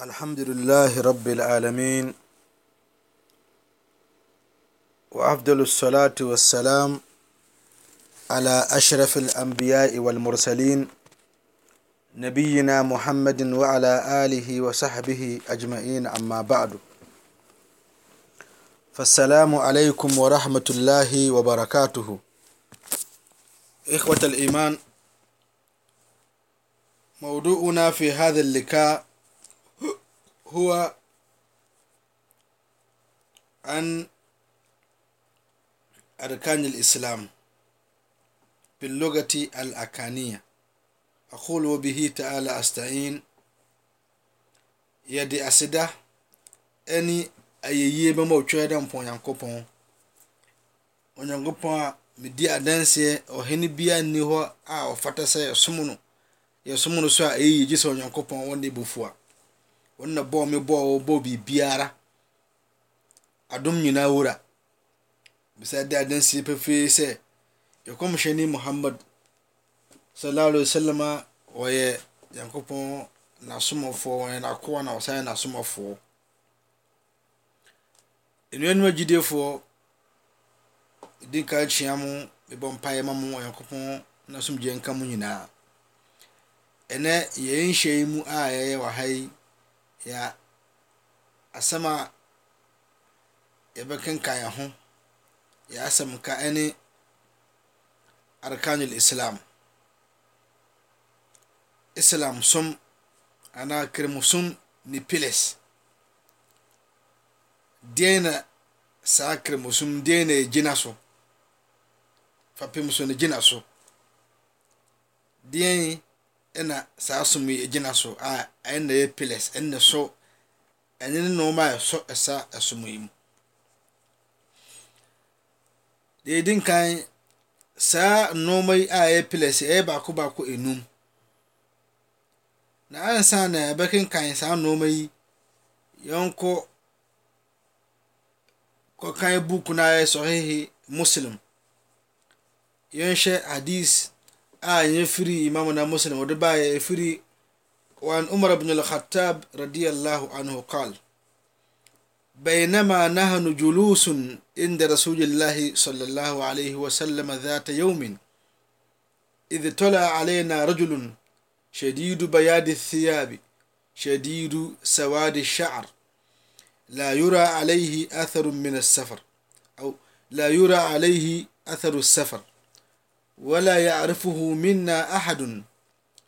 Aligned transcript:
الحمد 0.00 0.40
لله 0.40 1.00
رب 1.00 1.28
العالمين 1.28 2.14
وأفضل 5.12 5.60
الصلاة 5.60 6.14
والسلام 6.20 7.00
على 8.30 8.66
أشرف 8.70 9.16
الأنبياء 9.16 9.98
والمرسلين 9.98 10.88
نبينا 12.16 12.82
محمد 12.82 13.42
وعلى 13.42 14.24
آله 14.24 14.60
وصحبه 14.60 15.40
أجمعين 15.48 16.06
أما 16.06 16.42
بعد. 16.42 16.78
فالسلام 18.92 19.54
عليكم 19.54 20.18
ورحمة 20.18 20.64
الله 20.70 21.30
وبركاته. 21.30 22.18
إخوة 23.88 24.20
الإيمان 24.22 24.78
موضوعنا 27.22 27.90
في 27.90 28.12
هذا 28.12 28.40
اللقاء 28.40 29.09
هو 30.49 30.95
عن 33.65 34.07
أركان 36.21 36.65
الإسلام 36.65 37.29
باللغة 38.81 39.33
الأكانية 39.35 40.43
أقول 41.33 41.65
وبه 41.65 42.11
تعالى 42.15 42.59
أستعين 42.59 43.21
يدي 45.07 45.47
أسدا 45.47 45.89
أني 46.89 47.29
ayɛyie 47.67 48.13
bɛma 48.17 48.35
ɔtwerɛ 48.39 48.65
dɛ 48.71 48.75
mpɔ 48.85 48.95
onyankopɔn 49.01 49.65
onyankopɔn 51.19 51.73
a 51.81 51.97
medi 52.21 52.45
adanseɛ 52.55 53.11
ɔhene 53.37 53.67
bia 53.77 53.95
nni 54.03 54.19
hɔ 54.29 54.39
a 54.65 54.75
ɔfata 54.93 55.23
sɛ 55.33 55.39
yɛsom 55.49 55.77
no 55.87 55.97
yɛsom 56.65 56.93
no 57.01 57.07
so 57.09 57.25
a 57.25 57.33
ɛyɛ 57.37 57.65
gye 57.67 57.75
sɛ 57.77 57.87
onyankopɔn 57.93 58.39
wɔne 58.47 58.69
bɔfu 58.71 58.99
a 60.00 60.02
wɔn 60.02 60.14
na 60.14 60.22
bɔɔ 60.22 60.44
me 60.50 60.58
bɔɔ 60.58 60.82
wɔ 60.90 61.04
bɔɔ 61.06 61.22
biribiara. 61.22 61.94
Adom 63.50 63.76
nyinaa 63.82 64.08
wura. 64.08 64.40
Bisa 65.58 65.84
de 65.84 65.96
adanseɛ 65.96 66.42
pefee 66.44 66.88
sɛ 66.88 67.18
yɛkɔmhyɛni 67.86 68.46
muhammad 68.48 68.96
sallallahu 70.14 70.48
alaihi 70.48 70.64
wasallam 70.64 71.00
a 71.00 71.26
wɔyɛ 71.54 72.00
nyankopɔn 72.34 73.08
n'asomɔfoɔ 73.46 74.14
wɔyɛ 74.20 74.40
n'akoa 74.40 74.82
na 74.84 74.96
ɔsan 74.96 75.16
yɛ 75.18 75.22
n'asomɔfoɔ 75.24 75.96
nnuanum 78.52 78.86
agyidefoɔ 78.86 79.60
di 81.30 81.42
nka 81.42 81.66
kyia 81.66 81.96
mo 81.96 82.28
mebɔ 82.48 82.66
mpaeɛ 82.78 83.02
ma 83.04 83.12
mo 83.12 83.36
onyankopɔn 83.38 84.02
na 84.28 84.38
somgye 84.40 84.74
nka 84.74 84.92
mo 84.94 85.04
nyinaa. 85.04 85.48
Ɛnɛ 86.88 87.12
yɛn 87.36 87.68
nhyɛ 87.70 88.06
mu 88.06 88.22
a 88.26 88.48
yɛyɛ 88.50 88.76
wɔ 88.80 88.88
ha 88.90 89.04
yi 89.04 89.30
yɛ 90.08 90.20
asɛm 91.58 91.84
a 91.92 92.12
yɛbɛkenkan 93.76 94.36
yɛn 94.42 94.52
ho 94.56 94.64
yɛ 95.72 95.78
asɛm 95.88 96.10
ka 96.24 96.32
ɛne 96.46 96.64
arkanul 98.46 98.92
islam. 99.00 99.36
Islam 101.96 102.42
som 102.42 102.66
anaa 103.60 103.86
kremusom 103.94 104.46
ne 104.90 104.98
pillars 105.08 105.40
deɛn 107.96 108.22
na 108.24 108.32
saa 109.14 109.34
kremusom 109.44 109.90
deɛn 110.06 110.26
na 110.28 110.34
ɛgyina 110.42 110.72
so 110.82 110.90
fapem 112.58 112.86
so 112.96 113.02
no 113.06 113.14
gyina 113.20 113.38
so 113.48 113.58
deɛn 115.52 116.00
ɛna 116.58 116.86
saa 116.98 117.24
som 117.24 117.48
yi 117.50 117.66
gyina 117.72 117.94
so 117.94 118.16
a 118.20 118.48
ɛna 118.64 118.92
yɛ 119.00 119.06
pillars 119.16 119.46
ɛna 119.58 119.78
so 119.80 120.12
ɛne 121.00 121.18
ne 121.22 121.28
nneɛma 121.28 121.62
a 121.72 121.76
ɛsɔ 121.78 121.98
ɛsa 122.12 122.34
ɛsom 122.56 122.82
yi 122.86 122.98
mu. 122.98 123.08
Deɛ 126.24 126.36
ɛdi 126.42 126.52
nkan 126.60 127.04
saa 127.76 128.32
nneɛma 128.34 128.72
yi 128.78 128.84
a 128.88 129.00
ɛyɛ 129.08 129.28
pillars 129.30 129.60
ɛyɛ 129.62 129.86
baako 129.86 130.12
baako 130.12 130.42
enum. 130.46 130.80
Na 132.90 132.98
ansa 133.16 133.48
na 133.48 133.58
ɛbɛkenkan 133.72 134.34
saa 134.36 134.54
nneɛma 134.56 134.86
yi 134.90 135.10
yɛnkɔ 136.04 136.66
kɔkan 139.00 139.46
book 139.48 139.68
no 139.70 139.82
a 139.82 139.86
ɛyɛ 139.86 140.06
sɔhehe 140.14 140.70
muslim. 140.88 141.38
Yɛnhwɛ 142.92 143.42
hadis 143.46 144.10
a 144.62 144.82
ɛnyɛ 144.84 145.06
firi 145.06 145.46
imam 145.46 145.72
na 145.74 145.84
muslim 145.86 146.18
baayɛ 146.38 146.76
ɛfiri 146.78 147.20
وعن 148.02 148.26
عمر 148.32 148.54
بن 148.54 148.70
الخطاب 148.70 149.44
رضي 149.54 149.88
الله 149.88 150.28
عنه 150.34 150.60
قال 150.60 150.94
بينما 152.34 153.08
نحن 153.08 153.56
جلوس 153.56 154.10
عند 154.58 154.82
رسول 154.82 155.22
الله 155.22 155.74
صلى 155.74 156.04
الله 156.04 156.44
عليه 156.44 156.74
وسلم 156.74 157.30
ذات 157.32 157.68
يوم 157.68 158.16
إذ 159.52 159.74
طلع 159.74 159.98
علينا 160.00 160.64
رجل 160.64 161.10
شديد 161.72 162.24
بياد 162.24 162.68
الثياب 162.68 163.38
شديد 163.94 164.74
سواد 164.82 165.36
الشعر 165.36 165.86
لا 166.88 167.12
يرى 167.12 167.38
عليه 167.38 168.08
أثر 168.12 168.46
من 168.50 168.76
السفر 168.76 169.20
أو 169.78 169.94
لا 170.30 170.48
يرى 170.48 170.74
عليه 170.76 171.44
أثر 171.68 171.94
السفر 171.98 172.40
ولا 173.40 173.84
يعرفه 173.84 174.38
منا 174.54 175.16
أحد 175.16 175.62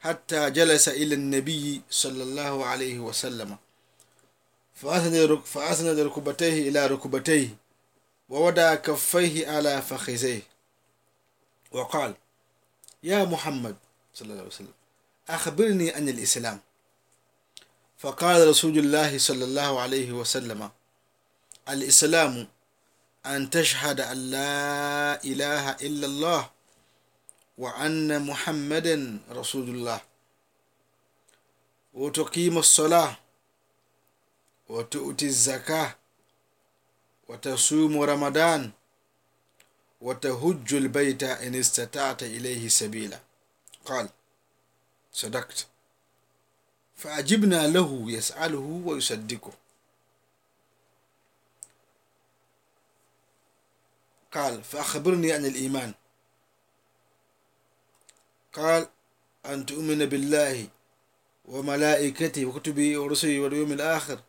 حتى 0.00 0.50
جلس 0.50 0.88
إلى 0.88 1.14
النبي 1.14 1.82
صلى 1.90 2.22
الله 2.22 2.66
عليه 2.66 2.98
وسلم. 2.98 3.56
فأسند 5.44 5.98
ركبتيه 5.98 6.68
إلى 6.68 6.86
ركبتيه 6.86 7.48
ووضع 8.28 8.74
كفيه 8.74 9.48
على 9.48 9.82
فخذيه. 9.82 10.42
وقال 11.72 12.14
يا 13.02 13.24
محمد 13.24 13.76
صلى 14.14 14.26
الله 14.26 14.38
عليه 14.38 14.46
وسلم 14.46 14.74
أخبرني 15.28 15.90
عن 15.90 16.08
الإسلام. 16.08 16.60
فقال 17.98 18.48
رسول 18.48 18.78
الله 18.78 19.18
صلى 19.18 19.44
الله 19.44 19.80
عليه 19.80 20.12
وسلم 20.12 20.70
الإسلام 21.68 22.48
أن 23.26 23.50
تشهد 23.50 24.00
أن 24.00 24.16
لا 24.30 25.24
إله 25.24 25.70
إلا 25.70 26.06
الله 26.06 26.50
وأن 27.58 28.26
محمدا 28.26 29.20
رسول 29.30 29.68
الله. 29.68 30.00
وتقيم 31.94 32.58
الصلاة 32.58 33.16
وتؤتي 34.68 35.26
الزكاة 35.26 35.96
وتصوم 37.28 38.00
رمضان 38.00 38.70
وتهج 40.00 40.74
البيت 40.74 41.22
إن 41.22 41.54
استطعت 41.54 42.22
إليه 42.22 42.68
سبيلا. 42.68 43.20
قال 43.84 44.08
صدقت. 45.12 45.66
فأجبنا 46.96 47.66
له 47.66 48.04
يسأله 48.10 48.82
ويصدقه. 48.86 49.52
قال 54.32 54.64
فأخبرني 54.64 55.32
عن 55.32 55.46
الإيمان. 55.46 55.94
قال 58.52 58.88
أن 59.46 59.66
تؤمن 59.66 60.06
بالله 60.06 60.68
وملائكته 61.44 62.46
وكتبه 62.46 62.98
ورسله 62.98 63.40
واليوم 63.40 63.72
الآخر. 63.72 64.20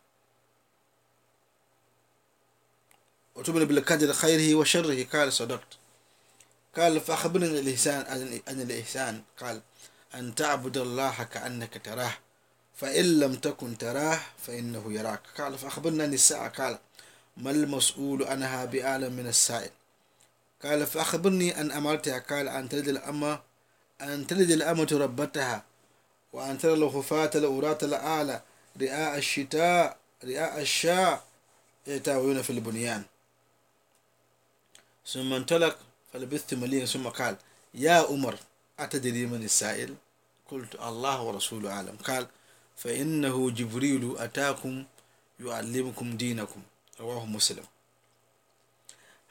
وتؤمن 3.34 3.64
بالقدر 3.64 4.12
خيره 4.12 4.54
وشره. 4.54 5.04
قال 5.04 5.32
صدقت. 5.32 5.72
قال 6.76 7.00
فأخبرني 7.00 7.58
الإحسان 7.60 8.00
عن 8.48 8.60
الإحسان. 8.60 9.22
قال 9.40 9.62
أن 10.14 10.34
تعبد 10.34 10.76
الله 10.76 11.22
كأنك 11.22 11.80
تراه 11.84 12.14
فإن 12.76 13.20
لم 13.20 13.34
تكن 13.34 13.78
تراه 13.78 14.20
فإنه 14.38 14.92
يراك. 14.92 15.20
قال 15.38 15.58
فأخبرنا 15.58 16.04
عن 16.04 16.14
الساعة. 16.14 16.48
قال 16.48 16.78
ما 17.36 17.50
المسؤول 17.50 18.24
عنها 18.24 18.64
بأعلم 18.64 19.12
من 19.12 19.26
السائل؟ 19.26 19.70
قال 20.62 20.86
فأخبرني 20.86 21.60
أن 21.60 21.70
أمرتها 21.70 22.18
قال 22.18 22.48
أن 22.48 22.68
تلد 22.68 22.88
الأمة 22.88 23.42
أن 24.00 24.26
تلد 24.26 24.50
الأمة 24.50 24.88
ربتها 24.92 25.64
وأن 26.32 26.58
ترى 26.58 26.72
الخفاة 26.74 27.30
الأوراة 27.34 27.78
الأعلى 27.82 28.42
رئاء 28.80 29.18
الشتاء 29.18 29.96
رئاء 30.24 30.60
الشاء 30.60 31.24
يتاوون 31.86 32.42
في 32.42 32.50
البنيان. 32.50 33.02
ثم 35.06 35.32
انطلق 35.32 35.78
فلبثت 36.12 36.54
مليا 36.54 36.86
ثم 36.86 37.08
قال 37.08 37.36
يا 37.74 37.94
عمر 37.94 38.38
أتدري 38.78 39.26
من 39.26 39.42
السائل؟ 39.44 39.94
قلت 40.50 40.74
الله 40.74 41.22
ورسوله 41.22 41.70
أعلم. 41.70 41.96
قال 42.04 42.26
فإنه 42.76 43.50
جبريل 43.50 44.14
أتاكم 44.18 44.84
يعلمكم 45.40 46.16
دينكم. 46.16 46.62
رواه 47.00 47.26
مسلم. 47.26 47.64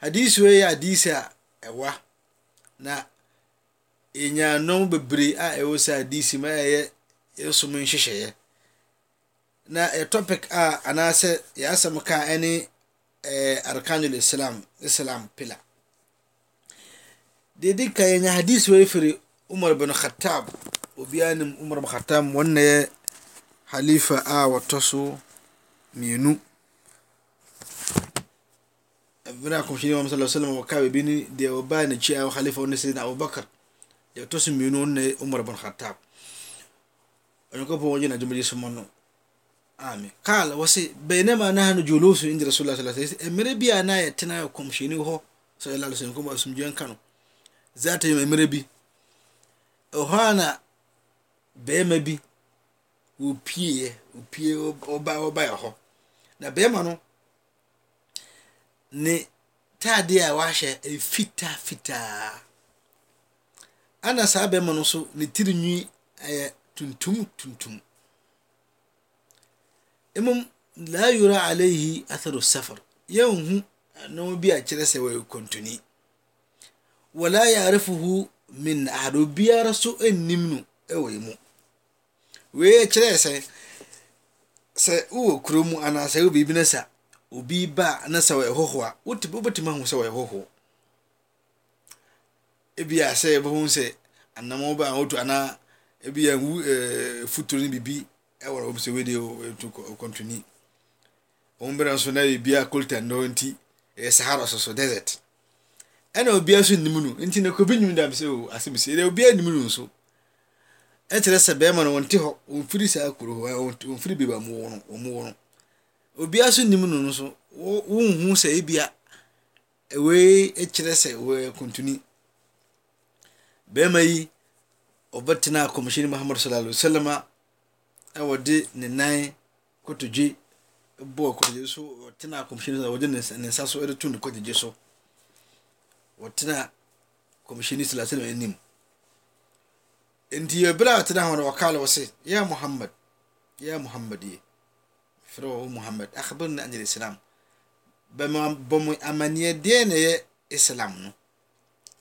حديث 0.02 0.38
وي 0.38 0.66
حديث 0.66 1.08
أوا 1.66 1.90
na 2.80 3.06
yɛnyanom 4.14 4.82
bebree 4.90 5.34
a 5.36 5.58
ɛwɔ 5.60 5.74
sɛ 5.84 5.92
adisi 6.02 6.36
ma 6.38 6.48
ɛyɛ 6.48 6.80
yɛsom 7.38 7.70
nhyehyɛeɛ 7.72 8.32
na 9.68 9.82
yɛ 9.96 10.08
topic 10.10 10.46
a 10.50 10.80
anaasɛ 10.88 11.30
yɛ 11.56 11.66
asɛm 11.74 11.96
ka 12.04 12.16
ɛne 12.32 12.68
arkanul 13.64 14.14
islam 14.14 14.62
islam 14.80 15.28
pillar. 15.36 15.58
Dedi 17.56 17.90
ka 17.94 18.02
yɛnya 18.02 18.30
hadis 18.34 18.68
wei 18.68 18.84
firi 18.86 19.18
umar 19.50 19.74
bin 19.74 19.90
khattab. 19.92 20.44
Obiaa 20.98 21.34
nim 21.36 21.56
umar 21.60 21.80
bin 21.80 21.90
khattab 21.90 22.24
wɔn 22.34 22.54
yɛ 22.56 22.88
halifa 23.72 24.22
a 24.26 24.46
wɔtɔ 24.48 24.80
so 24.82 25.18
mmienu. 25.96 26.38
Ɛberɛ 29.24 29.58
a 29.58 29.62
kɔmhyɛni 29.62 29.94
mam 29.96 30.08
sa 30.08 30.16
sallam 30.38 30.54
wɔka 30.60 30.76
baabi 30.82 31.02
ne 31.02 31.24
deɛ 31.36 31.50
wɔbaa 31.50 31.86
n'akyi 31.88 32.14
a 32.20 32.30
halifa 32.30 32.66
no 32.66 32.76
sɛ 32.76 32.94
na 32.94 33.02
abubakar. 33.06 33.46
ya 34.14 34.26
tosi 34.26 34.50
minu 34.50 34.86
ne 34.86 35.14
umar 35.20 35.42
bin 35.42 35.56
khattab. 35.56 35.96
Ayo 37.52 37.66
ko 37.66 37.76
bonje 37.78 38.08
na 38.08 38.16
jumbe 38.16 38.34
jumbi 38.34 38.44
sumono 38.44 38.86
ami 39.78 40.10
kala 40.22 40.56
wasi 40.56 40.88
bainama 40.88 41.52
nahnu 41.52 41.82
julusu 41.82 42.30
inda 42.30 42.46
rasulullah 42.46 42.76
sallallahu 42.76 42.98
alaihi 42.98 43.14
wasallam. 43.14 43.38
Emre 43.38 43.54
bi 43.54 43.72
ana 43.72 43.96
ya 44.00 44.10
tina 44.10 44.48
ko 44.48 44.62
mushini 44.62 44.94
ho 44.94 45.22
sallallahu 45.58 45.86
alaihi 45.86 45.94
wasallam 45.94 46.14
kuma 46.14 46.38
sum 46.38 46.54
jiyan 46.54 46.72
kano 46.72 46.96
zata 47.74 48.08
yi 48.08 48.22
emre 48.22 48.46
bi. 48.46 48.64
Ohana 49.92 50.58
bema 51.54 51.98
bi. 51.98 52.18
Opie 53.20 53.94
opie 54.18 54.54
oba 54.88 55.18
oba 55.18 55.42
ya 55.44 55.54
ho. 55.54 55.74
Na 56.40 56.50
bema 56.50 56.82
no 56.82 56.98
ne 58.92 59.26
taade 59.78 60.18
a 60.22 60.34
wahyɛ 60.34 60.78
e 60.82 60.98
fitaa 60.98 61.56
fitaa 61.66 62.40
ana 64.08 64.26
saa 64.32 64.46
bɛrima 64.50 64.72
no 64.74 64.82
nso 64.84 64.98
ne 65.18 65.24
tirinwi 65.34 65.74
ɛyɛ 66.26 66.46
tuntum 66.76 67.16
tuntum. 67.38 67.74
Mmom 70.16 70.40
la 70.92 71.08
yura 71.16 71.38
alayhi 71.50 72.04
atharu 72.14 72.40
safar. 72.52 72.78
Yɛnhu 73.16 73.56
ɛno 74.02 74.22
bi 74.40 74.48
a 74.50 74.58
kyerɛ 74.66 74.84
sɛ 74.92 74.98
wɔyɛ 75.04 75.20
kontoni. 75.32 75.74
Wala 77.14 77.40
yarifuhu 77.54 78.28
min 78.64 78.88
ahad. 78.88 79.14
Obiara 79.16 79.72
so 79.74 79.90
nnim 79.98 80.42
no 80.50 80.64
ɛwɔ 80.88 81.08
mu 81.24 81.32
wei 82.58 82.86
kyerɛ 82.92 83.16
sɛ 83.24 83.32
sɛ 84.84 84.94
wowɔ 85.10 85.42
kuro 85.44 85.62
mu 85.64 85.76
anaasɛ 85.80 86.22
wo 86.24 86.30
biribi 86.30 86.52
no 86.54 86.62
sa 86.64 86.86
obi 87.32 87.66
ba 87.66 88.00
na 88.08 88.18
sɛ 88.20 88.34
wɔyɛ 88.38 88.52
hɔhoɔ 88.58 88.82
a 88.84 88.94
wobɛtumi 89.06 89.68
ahu 89.70 89.84
sɛ 89.90 89.96
wɔyɛ 90.00 90.12
hɔhoɔ 90.18 90.44
ebia 92.84 93.14
sɛ 93.14 93.28
yɛbɛhu 93.36 93.68
sɛ 93.68 93.94
anam 94.36 94.76
ba 94.76 94.84
a 94.88 94.94
wotu 94.94 95.16
anaa 95.18 95.56
ebia 96.06 96.36
nwu 96.36 96.60
ɛɛ 96.62 97.26
futuro 97.26 97.60
ne 97.62 97.68
bibi 97.68 98.06
ɛwɔ 98.40 98.58
wɔn 98.68 98.78
sɛ 98.78 98.92
wei 98.94 99.04
de 99.04 99.12
ɛtu 99.16 99.70
kɔntoni. 99.98 100.42
Wɔn 101.60 101.76
bɛrɛ 101.78 101.94
nso 101.94 102.10
na 102.12 102.20
ebia 102.20 102.66
kolta 102.70 103.00
nnɔ 103.00 103.28
nti 103.28 103.56
ɛyɛ 103.96 104.10
sahara 104.12 104.46
soso 104.46 104.72
desert. 104.74 105.18
Ɛna 106.14 106.30
obiara 106.36 106.60
nso 106.62 106.76
nim 106.76 106.92
no 107.02 107.14
nti 107.26 107.40
na 107.42 107.50
kobi 107.52 107.78
nim 107.80 107.94
dam 107.94 108.10
sɛ 108.10 108.26
o 108.28 108.48
asɛm 108.52 108.76
si. 108.78 108.92
Ɛna 108.94 109.08
obiara 109.08 109.34
nim 109.34 109.44
no 109.46 109.64
nso 109.64 109.88
ɛkyerɛ 111.10 111.38
sɛ 111.40 111.54
bɛrima 111.58 111.84
no 111.84 111.94
wɔn 111.98 112.08
te 112.08 112.18
hɔ 112.18 112.36
wɔn 112.50 112.68
firi 112.68 112.88
saa 112.88 113.10
kuro 113.12 113.34
hɔ 113.34 113.76
wɔn 113.86 113.98
firi 113.98 114.14
beebi 114.14 114.32
a 114.32 114.36
wɔn 114.36 114.50
wɔ 114.50 114.70
no 114.70 114.82
wɔn 114.90 115.04
wɔ 115.14 115.24
no. 115.24 115.34
Obiara 116.26 116.48
nso 116.50 116.64
nim 116.68 116.80
no 116.90 116.96
nso 117.08 117.34
wɔn 117.56 118.22
hu 118.28 118.34
sɛ 118.36 118.58
ebia 118.60 118.90
ewei 119.90 120.52
kyerɛ 120.52 120.92
sɛ 120.92 121.14
wɔyɛ 121.16 121.52
kontoni 121.56 122.00
bɛrima 123.74 124.00
yi 124.08 124.18
ɔbɛtena 125.18 125.60
kɔmhyɛni 125.74 126.08
muhammad 126.12 126.36
sallallahu 126.38 126.64
alaihi 126.70 126.76
wasallam 126.78 127.06
a 127.08 128.20
wɔde 128.28 128.56
ne 128.74 128.86
nan 128.88 129.32
kotodwe 129.86 130.26
bɔɔ 131.16 131.30
kotodwe 131.38 131.66
so 131.66 131.82
wɔtena 131.82 132.38
kɔmhyɛni 132.48 132.76
sallallahu 132.78 132.94
wɔde 132.98 133.06
ne 133.10 133.48
nsa 133.48 133.66
so 133.66 133.80
ɛde 133.82 133.98
to 133.98 134.08
ne 134.08 134.18
kotodwe 134.18 134.54
so 134.54 134.74
wɔtena 136.20 136.70
kɔmhyɛni 137.48 137.82
sallallahu 137.84 138.06
alaihi 138.06 138.22
wasallam 138.22 138.30
anim 138.30 138.54
nti 140.44 140.56
ɛberɛ 140.70 140.90
a 140.94 140.98
wɔtena 141.02 141.22
hɔ 141.28 141.36
no 141.36 141.42
wɔkaale 141.50 141.78
wɔ 141.82 141.88
se 141.88 142.10
ya 142.24 142.44
muhammad 142.44 142.90
ya 143.58 143.78
muhammad 143.78 144.22
ye 144.22 144.40
frɛ 145.34 145.46
wɔ 145.50 145.68
muhammad 145.70 146.08
akhbirni 146.14 146.60
an 146.62 146.72
islam 146.74 147.16
bɔ 148.16 148.78
mo 148.84 148.92
amanneɛ 149.02 149.52
deɛ 149.62 149.84
na 149.88 149.94
ɛyɛ 149.94 150.22
islam 150.50 150.92
no 151.02 151.12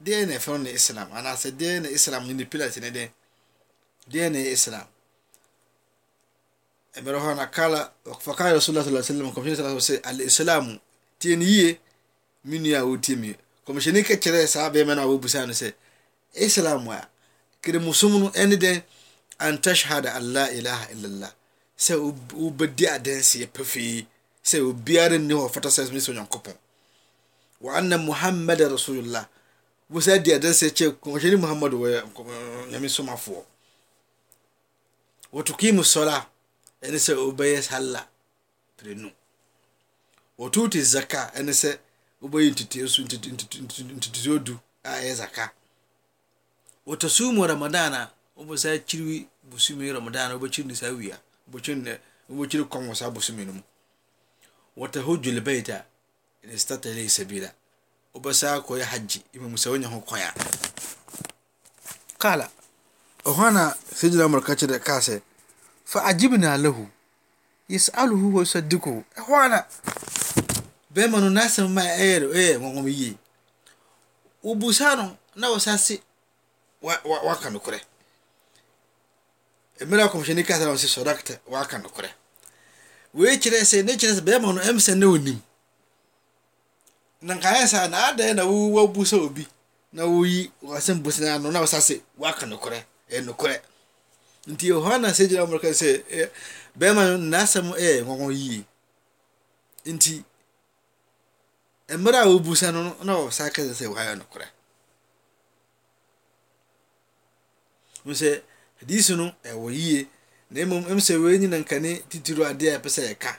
deɛ 0.03 0.25
na 0.27 0.33
ɛfɛn 0.37 0.63
no 0.63 0.69
islam 0.69 1.09
anaasɛ 1.13 1.49
deɛ 1.59 1.81
na 1.83 1.89
islam 1.89 2.27
no 2.27 2.33
ne 2.33 2.45
pillars 2.45 2.77
ne 2.77 2.89
deɛ 2.91 3.09
deɛ 4.11 4.31
na 4.31 4.39
islam 4.39 4.87
ɛbɛrɛ 6.97 7.19
hɔ 7.23 7.35
na 7.35 7.45
kala 7.47 7.91
fakala 8.25 8.53
rasulullah 8.59 8.83
sallallahu 8.83 9.03
alaihi 9.03 9.13
wasallam 9.13 9.33
kɔmhyɛni 9.35 9.55
sallallahu 9.55 9.79
alaihi 9.79 9.89
wasallam 9.89 10.09
al-islam 10.11 10.79
tie 11.19 11.35
ne 11.35 11.45
yie 11.45 11.79
me 12.45 12.59
nua 12.59 12.79
a 12.79 12.85
wotie 12.85 13.15
me 13.17 13.35
kɔmhyɛni 13.65 14.03
ka 14.05 14.13
kyerɛ 14.15 14.47
saa 14.47 14.69
bɛrima 14.69 14.95
no 14.95 15.01
a 15.03 15.07
wɔbusa 15.17 15.47
no 15.47 15.53
sɛ 15.53 15.73
islam 16.35 16.87
a 16.89 17.07
keremusom 17.61 18.19
no 18.19 18.29
ɛne 18.29 18.55
dɛn 18.57 18.83
an 19.39 19.57
tashhada 19.57 20.15
an 20.15 20.33
la 20.33 20.45
ilaha 20.49 20.85
illallah 20.93 21.31
sɛ 21.77 21.93
wobɛdi 22.33 22.85
adanseɛ 22.95 23.47
pɛfee 23.47 24.05
sɛ 24.43 24.59
obiara 24.61 25.17
nni 25.17 25.33
hɔ 25.33 25.49
fata 25.51 25.69
sɛ 25.69 25.87
sɛ 25.89 26.09
onyankopɔn 26.11 26.55
wa 27.61 27.77
anna 27.77 27.97
muhammada 27.97 28.69
rasulullah 28.69 29.25
wosa 29.89 30.19
di 30.19 30.31
adanse 30.33 30.69
kyɛ 30.77 30.87
kɔmhyɛni 31.01 31.37
muhammad 31.39 31.73
wɔyɛ 31.73 31.99
nyame 32.71 32.89
somafoɔ 32.89 33.43
wɔtukimu 35.33 35.83
sɔla 35.93 36.25
ɛne 36.81 36.97
sɛ 37.05 37.13
wobɛyɛ 37.15 37.61
salla 37.61 38.07
prenu. 38.77 39.09
Wɔtuti 40.39 40.79
zaka 40.93 41.31
ɛne 41.37 41.51
sɛ 41.53 41.79
wobɛyɛ 42.21 42.49
ntutuo 43.97 44.39
du 44.43 44.59
a 44.83 44.89
ɛyɛ 44.99 45.15
zaka. 45.15 45.51
Wɔtasumu 46.87 47.47
ramadana 47.47 48.11
wobɛsa 48.37 48.77
kyiri 48.87 49.27
busumi 49.49 49.91
ramadana 49.93 50.35
wobɛkyiri 50.37 50.65
ne 50.67 50.73
saa 50.75 50.91
wia 50.91 51.17
wobɛkyiri 51.51 52.63
kɔn 52.69 52.87
wɔ 52.89 52.95
saa 52.95 53.09
busumi 53.09 53.45
no 53.45 53.53
mu 53.53 53.61
wɔtahujju 54.77 55.31
lbaita 55.39 55.85
in 56.43 56.49
istata 56.49 56.89
ilayhi 56.89 57.09
sabila 57.09 57.49
wobɛsa 58.13 58.55
akɔyɛ 58.57 58.83
hagye 58.91 59.21
imam 59.33 59.55
sɛ 59.57 59.69
wonya 59.71 59.87
ho 59.87 59.99
kwan 60.01 60.21
a 60.21 60.33
kala 62.17 62.49
ɛhɔ 63.25 63.53
na 63.53 63.73
sayyidina 63.95 64.25
umar 64.25 64.41
ka 64.41 64.53
kyerɛ 64.55 64.79
kaa 64.83 64.99
sɛ 64.99 65.21
fa 65.85 65.99
ajibna 66.09 66.57
lahu 66.57 66.87
yasaluhu 67.69 68.33
wa 68.33 68.41
yusaddiquhu. 68.41 69.03
Ɛhɔ 69.17 69.49
na 69.49 69.65
bɛrima 70.93 71.19
no 71.21 71.29
n'asɛm 71.29 71.67
ma 71.73 71.81
ɛyɛ 71.81 72.29
ɛyɛ 72.33 72.57
nwɔnwɔm 72.59 72.87
yie. 72.87 73.17
Wobusa 74.43 74.95
no 74.97 75.17
na 75.35 75.47
wɔsa 75.47 75.77
se 75.77 76.01
waƙa 76.81 77.49
nokorɛ 77.51 77.79
mmerɛ 79.81 80.03
akɔmhyɛni 80.07 80.45
ka 80.45 80.53
sɛ 80.53 80.65
na 80.65 80.73
wɔse 80.73 80.87
sɔdakta 80.87 81.39
waƙa 81.49 81.81
nokorɛ 81.81 82.09
wei 83.13 83.37
kyerɛ 83.37 83.61
sɛ 83.63 83.83
ne 83.85 83.93
kyerɛ 83.95 84.13
sɛ 84.19 84.21
bɛrima 84.21 84.53
no 84.55 84.61
ɛm 84.61 84.77
sɛ 84.79 84.93
onim. 85.03 85.41
Na 87.25 87.33
nkaeɛ 87.35 87.67
saa 87.67 87.87
na 87.87 87.97
adɛn 88.11 88.35
na 88.35 88.43
wabu 88.45 89.01
sɛ 89.11 89.17
obi. 89.27 89.43
Na 89.93 90.03
woyi 90.05 90.51
wasɛm 90.63 91.03
busa 91.03 91.37
no 91.39 91.51
na 91.51 91.59
wɔsa 91.61 91.79
se 91.87 91.95
waka 92.17 92.45
nokorɛ 92.51 92.79
ɛyɛ 93.11 93.21
nokorɛ 93.27 93.57
nti 94.51 94.65
ɛhɔ 94.75 94.91
na 95.01 95.09
sɛ 95.17 95.23
gyina 95.29 95.43
mmɔrɔka 95.45 95.69
sɛ 95.81 95.89
bɛrima 96.79 97.03
no 97.09 97.17
n'asɛm 97.31 97.67
ɛyɛ 97.81 98.01
nwɔnwɔ 98.05 98.29
yie 98.41 98.59
nti 99.93 100.13
mmerɛ 101.89 102.17
a 102.25 102.27
wobusa 102.31 102.71
no 102.73 102.81
na 103.03 103.13
wɔsa 103.21 103.53
ka 103.53 103.61
sɛ 103.61 103.85
wɔayɛ 103.93 104.13
nokorɛ 104.21 104.47
sɛ 108.21 108.41
hadisi 108.81 109.13
no 109.15 109.25
ɛwɔ 109.43 109.69
yie 109.71 110.07
na 110.49 110.61
mmom 110.65 110.83
ɛm 110.89 110.97
sɛ 111.07 111.21
wei 111.23 111.37
nyina 111.37 111.57
nkane 111.63 112.01
titiri 112.09 112.41
adeɛ 112.49 112.73
a 112.75 112.79
ɛpɛ 112.79 112.89
sɛ 112.97 113.01
yɛka 113.13 113.31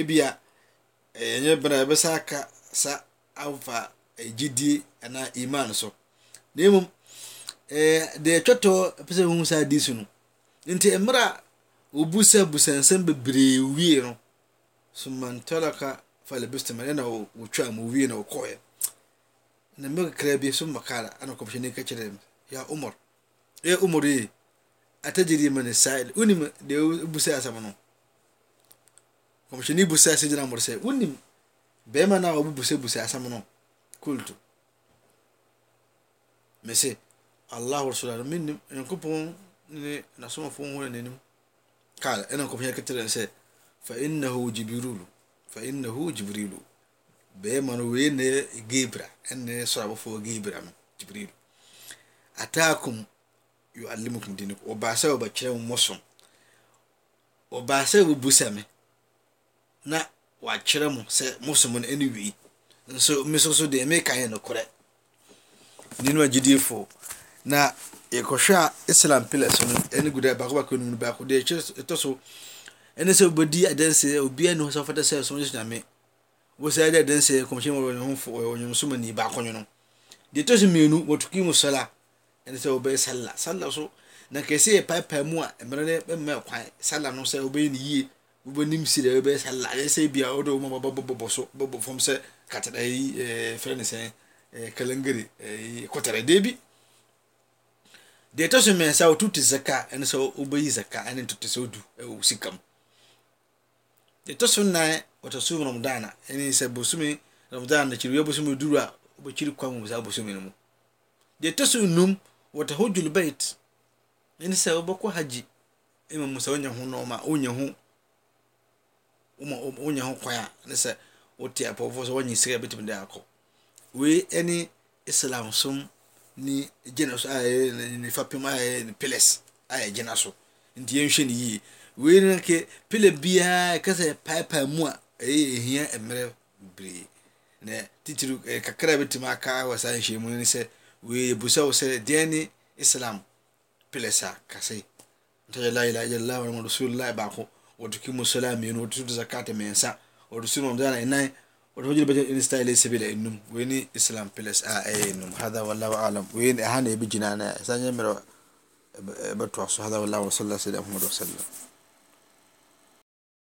ebia 0.00 0.38
ɛnyɛ 1.14 1.60
bena 1.62 1.82
ɛbɛsa 1.84 2.14
aka 2.14 2.48
sa 2.72 3.04
afa 3.36 3.92
gyidie 4.36 4.82
anaa 5.02 5.28
iman 5.34 5.72
so. 5.74 5.92
Na 6.54 6.62
mmom 6.68 6.86
deɛ 8.24 8.40
ɛtwɛtɔ 8.40 8.72
ɛpɛ 9.00 9.12
sɛ 9.16 9.22
wohu 9.28 9.44
saa 9.46 9.58
hadisi 9.62 9.94
no. 9.94 10.06
Nti 10.66 10.90
mmerɛ 10.98 11.18
a 11.20 11.42
wɔbusa 11.94 12.44
busa 12.50 12.72
nsɛm 12.80 13.04
bebree 13.04 13.58
wie 13.60 14.00
no 14.00 14.16
sumantalaka 14.94 16.00
falabistam 16.26 16.78
ɛna 16.80 17.02
wɔtwa 17.38 17.72
mu 17.74 17.90
wie 17.92 18.06
na 18.06 18.14
wɔkɔɛ 18.14 18.58
na 19.78 19.88
mmɛ 19.88 20.10
kakra 20.10 20.38
bi 20.40 20.50
so 20.52 20.66
makala 20.66 21.10
ana 21.20 21.34
kɔmhyɛni 21.34 21.74
ka 21.74 21.82
kyerɛ 21.82 22.12
ya 22.50 22.64
umar 22.70 22.94
ya 23.62 23.76
umar 23.80 24.04
yi 24.06 24.28
atajiri 25.02 25.50
man 25.52 25.72
sa'il. 25.74 26.12
Unim 26.14 26.50
da 26.60 26.74
ya 26.74 26.80
busa 27.06 27.36
asama 27.36 27.60
no. 27.60 27.74
Kɔmhyɛni 29.50 29.84
busa 29.88 30.12
sɛ 30.16 30.28
gyina 30.28 30.46
mmɔre 30.46 30.60
sɛ 30.60 30.78
wonim 30.82 31.16
bɛrima 31.90 32.18
no 32.20 32.28
a 32.28 32.36
ɔbubusabusa 32.40 33.02
asɛm 33.04 33.28
no 33.28 33.42
kultu 34.00 34.34
mese 36.64 36.96
allah 37.50 37.84
rasulah 37.84 38.16
no 38.18 38.24
menim 38.24 38.58
nyankopɔn 38.70 39.34
ne 39.70 40.02
nasomafoɔ 40.18 40.74
ho 40.74 40.88
nanim 40.88 41.18
kal 42.00 42.20
ɛna 42.30 42.44
nkɔpɔn 42.46 42.66
yɛ 42.68 42.74
ketere 42.74 43.04
sɛ 43.08 43.28
fa 43.82 43.94
innahu 43.94 44.50
jibrilu 44.52 45.06
fa 45.52 45.60
innahu 45.60 46.12
jibrilu. 46.12 46.58
Bɛrima 47.40 47.76
no 47.76 47.84
wei 47.92 48.10
ne 48.10 48.26
gibra 48.68 49.06
ɛne 49.30 49.54
sɔrabɔfoɔ 49.72 50.14
gibra 50.24 50.60
no 50.64 50.70
jibrilu. 50.98 51.32
Ataakum 52.42 52.96
yuallimukum 53.74 54.32
dinikum. 54.36 54.66
Ɔbaa 54.72 54.94
sɛ 55.00 55.08
ɔbɛkyerɛ 55.16 55.52
mo 55.54 55.58
mmɔsom. 55.76 55.98
Ɔbaa 57.56 57.82
sɛ 57.90 57.98
ɔbɛbusa 58.04 58.46
me. 58.54 58.62
Na 59.84 59.98
wakyerɛ 60.42 60.88
mo 60.92 61.02
sɛ 61.08 61.38
mosom 61.46 61.72
no 61.80 61.86
ɛne 61.88 62.12
wei 62.12 62.34
nso 62.88 63.24
me 63.24 63.38
so 63.38 63.52
so 63.52 63.66
deɛ 63.66 63.86
meka 63.86 64.12
yɛ 64.12 64.28
nokorɛ. 64.28 64.62
Nínú 66.02 66.20
agyidiefo 66.22 66.86
na 67.44 67.70
yɛkɔhwɛ 68.10 68.54
a 68.54 68.72
islam 68.88 69.24
pillars 69.28 69.60
no 69.62 69.74
ɛne 69.90 70.10
gu 70.12 70.20
dɛ 70.20 70.34
baako 70.36 70.54
baako 70.54 70.76
no 70.78 70.96
baako 70.96 71.24
deɛ 71.24 71.42
ɛtɔ 71.44 71.96
so. 71.96 72.18
Ɛne 72.96 73.12
sɛ 73.14 73.24
wobɛdi 73.30 73.66
adanseɛ 73.70 74.18
obiara 74.20 74.54
ne 74.56 74.64
hɔ 74.64 74.70
sɛ 74.70 74.78
wofata 74.84 75.02
sɛ 75.02 75.20
ɛsom 75.20 75.38
yesu 75.38 75.56
nyame. 75.56 75.82
Wosaa 76.60 76.90
de 76.90 76.98
adanseɛ 77.02 77.44
kɔmhyɛn 77.46 77.72
wɔ 77.72 77.94
ne 77.94 78.00
ho 78.00 78.54
ɔnwonsom 78.56 78.92
ani 78.94 79.12
baako 79.12 79.40
nwono. 79.42 79.66
Deɛ 80.34 80.44
ɛtɔ 80.44 80.58
so 80.58 80.66
mmienu 80.66 81.06
wɔtuki 81.06 81.42
mu 81.44 81.52
sɔla 81.52 81.88
ɛne 82.46 82.58
sɛ 82.58 82.68
wobɛyɛ 82.80 82.98
salla 82.98 83.32
salla 83.36 83.70
so 83.72 83.90
na 84.30 84.40
kɛsɛ 84.42 84.74
yɛ 84.76 84.86
paepae 84.86 85.22
mu 85.24 85.40
a 85.40 85.54
mmerɛ 85.64 86.06
no 86.08 86.16
bɛmma 86.16 86.44
kwan. 86.44 86.66
Salla 86.80 87.12
no 87.12 87.22
sɛ 87.22 87.38
wobɛyɛ 87.48 87.70
ne 87.70 87.78
yie 87.78 88.08
wobɛnim 88.46 88.86
si 88.86 89.02
dɛ 89.02 89.14
wobɛyɛ 89.20 89.38
salla 89.38 89.68
ɛyɛ 89.74 89.88
sɛ 89.88 90.08
bia 90.12 90.32
wode 90.34 90.48
wo 90.50 90.58
ma 90.58 90.78
bɔbɔ 90.78 91.30
so 91.30 91.48
bɔbɔ 91.56 91.80
fam 91.80 91.98
sɛ 91.98 92.20
katara 92.48 92.80
yi 92.82 93.12
frɛ 93.58 93.76
ne 93.76 93.82
sɛ 93.84 94.12
kalangari 94.74 95.28
kɔtara 95.88 96.22
deebi 96.22 96.56
deɛ 98.34 98.48
ɛtɔ 98.48 98.60
so 98.62 98.72
mmiɛnsa 98.74 99.08
wotutu 99.10 99.40
zaka 99.40 99.86
ɛne 99.92 100.04
sɛ 100.04 100.16
wobɛyi 100.36 100.70
zaka 100.70 101.04
ɛne 101.06 101.22
ntoto 101.22 101.46
sɛ 101.48 101.58
wodu 101.60 101.78
ɛwɔ 102.00 102.22
sika 102.24 102.50
mu 102.50 102.58
deɛ 104.26 104.34
ɛtɔ 104.36 104.46
so 104.48 104.62
nnan 104.64 105.02
wɔtɔ 105.22 105.40
so 105.40 105.58
ramadan 105.64 106.10
ɛne 106.28 106.48
sɛ 106.50 106.68
bosome 106.68 107.18
ramadan 107.50 107.88
na 107.90 107.96
kyiri 107.96 108.24
bosome 108.24 108.56
duru 108.58 108.76
a 108.78 108.92
wobɛkyiri 109.22 109.54
kwan 109.56 109.78
mu 109.80 109.86
saa 109.86 110.00
bosome 110.00 110.32
no 110.34 110.40
mu 110.40 110.50
deɛ 111.40 111.52
ɛtɔ 111.54 111.66
so 111.66 111.78
num 111.86 112.16
wɔtɔ 112.54 112.74
hɔ 112.74 112.92
dwulu 112.92 113.10
bait 113.12 113.54
ɛne 114.40 114.54
sɛ 114.54 114.74
wobɛkɔ 114.82 115.12
hagye 115.14 115.44
ɛma 116.10 116.26
mu 116.26 116.40
sɛ 116.40 116.50
wonya 116.52 116.68
ho 116.70 116.82
nɔɔma 116.84 117.22
wonya 117.26 117.50
ho 117.54 117.74
wonya 119.78 120.02
ho 120.02 120.14
kwan 120.14 120.36
a 120.36 120.50
ne 120.68 120.74
sɛ 120.74 120.96
wote 121.38 121.60
apɔfoɔ 121.64 122.06
sɛ 122.06 122.10
woanya 122.12 122.36
sika 122.36 122.58
bɛtumi 122.58 122.86
de 122.86 122.92
akɔ. 122.92 123.20
Wei 123.94 124.22
ɛne 124.30 124.68
islam 125.06 125.52
som 125.52 125.88
ni 126.36 126.68
gyina 126.86 127.18
so 127.18 127.28
a 127.28 127.32
ɛyɛ 127.42 127.98
nifa 128.00 128.24
pem 128.28 128.44
a 128.46 128.50
ɛyɛ 128.50 128.86
ne 128.86 128.92
pillars 128.92 129.40
a 129.68 129.76
yɛgyina 129.76 130.16
so. 130.16 130.34
Nti 130.76 130.94
yɛnhwɛ 130.96 131.26
ne 131.26 131.32
yie. 131.32 131.60
Wei 131.96 132.20
no 132.20 132.38
ke 132.38 132.66
pillar 132.88 133.10
biara 133.12 133.78
ɛka 133.78 133.92
sɛ 133.94 134.16
paepae 134.24 134.66
mu 134.68 134.86
a 134.86 134.98
ɛyɛ 135.18 135.56
ehia 135.56 135.98
mmerɛ 135.98 136.32
bebree. 136.60 137.06
Na 137.62 137.72
titiri 138.04 138.38
kakra 138.62 138.96
bɛtumi 138.98 139.26
aka 139.30 139.64
wɔ 139.66 139.78
saa 139.78 139.92
nhyɛn 139.92 140.20
mu 140.20 140.30
no 140.30 140.40
sɛ 140.42 140.68
wei 141.02 141.34
ebusa 141.34 141.64
wo 141.64 141.70
sɛ 141.72 141.98
deɛ 142.04 142.28
ne 142.28 142.50
islam 142.78 143.22
pillars 143.90 144.22
a 144.22 144.36
kase 144.48 144.84
ntɛgye 145.50 145.70
la 145.72 145.82
ilaha 145.86 146.06
illallah 146.06 146.38
wa 146.54 146.62
rasulullah 146.62 147.12
baako 147.12 147.48
watukimu 147.78 148.26
sala 148.26 148.56
mienu 148.56 148.82
watutu 148.82 149.14
zakate 149.14 149.52
mensa 149.52 149.98
watusinu 150.30 150.66
ramadana 150.66 151.00
inaye 151.00 151.32
watuhujil 151.76 152.04
bajin 152.04 152.26
insta 152.36 152.64
la 152.64 152.76
sabila 152.76 153.06
inum 153.06 153.38
weni 153.54 153.88
islam 153.94 154.28
pilas 154.28 154.64
a 154.66 154.90
inum 155.08 155.32
hada 155.32 155.62
wallahu 155.64 155.94
alam 155.96 156.26
weni 156.34 156.62
ahana 156.62 156.90
ibijinana 156.90 157.58
sanyamira 157.66 158.22
batuwaso 159.36 159.82
hada 159.82 160.00
wallahu 160.00 160.24
wasallah 160.24 160.58
sayyidina 160.58 160.82
muhammad 160.82 161.04
wasallam 161.04 161.44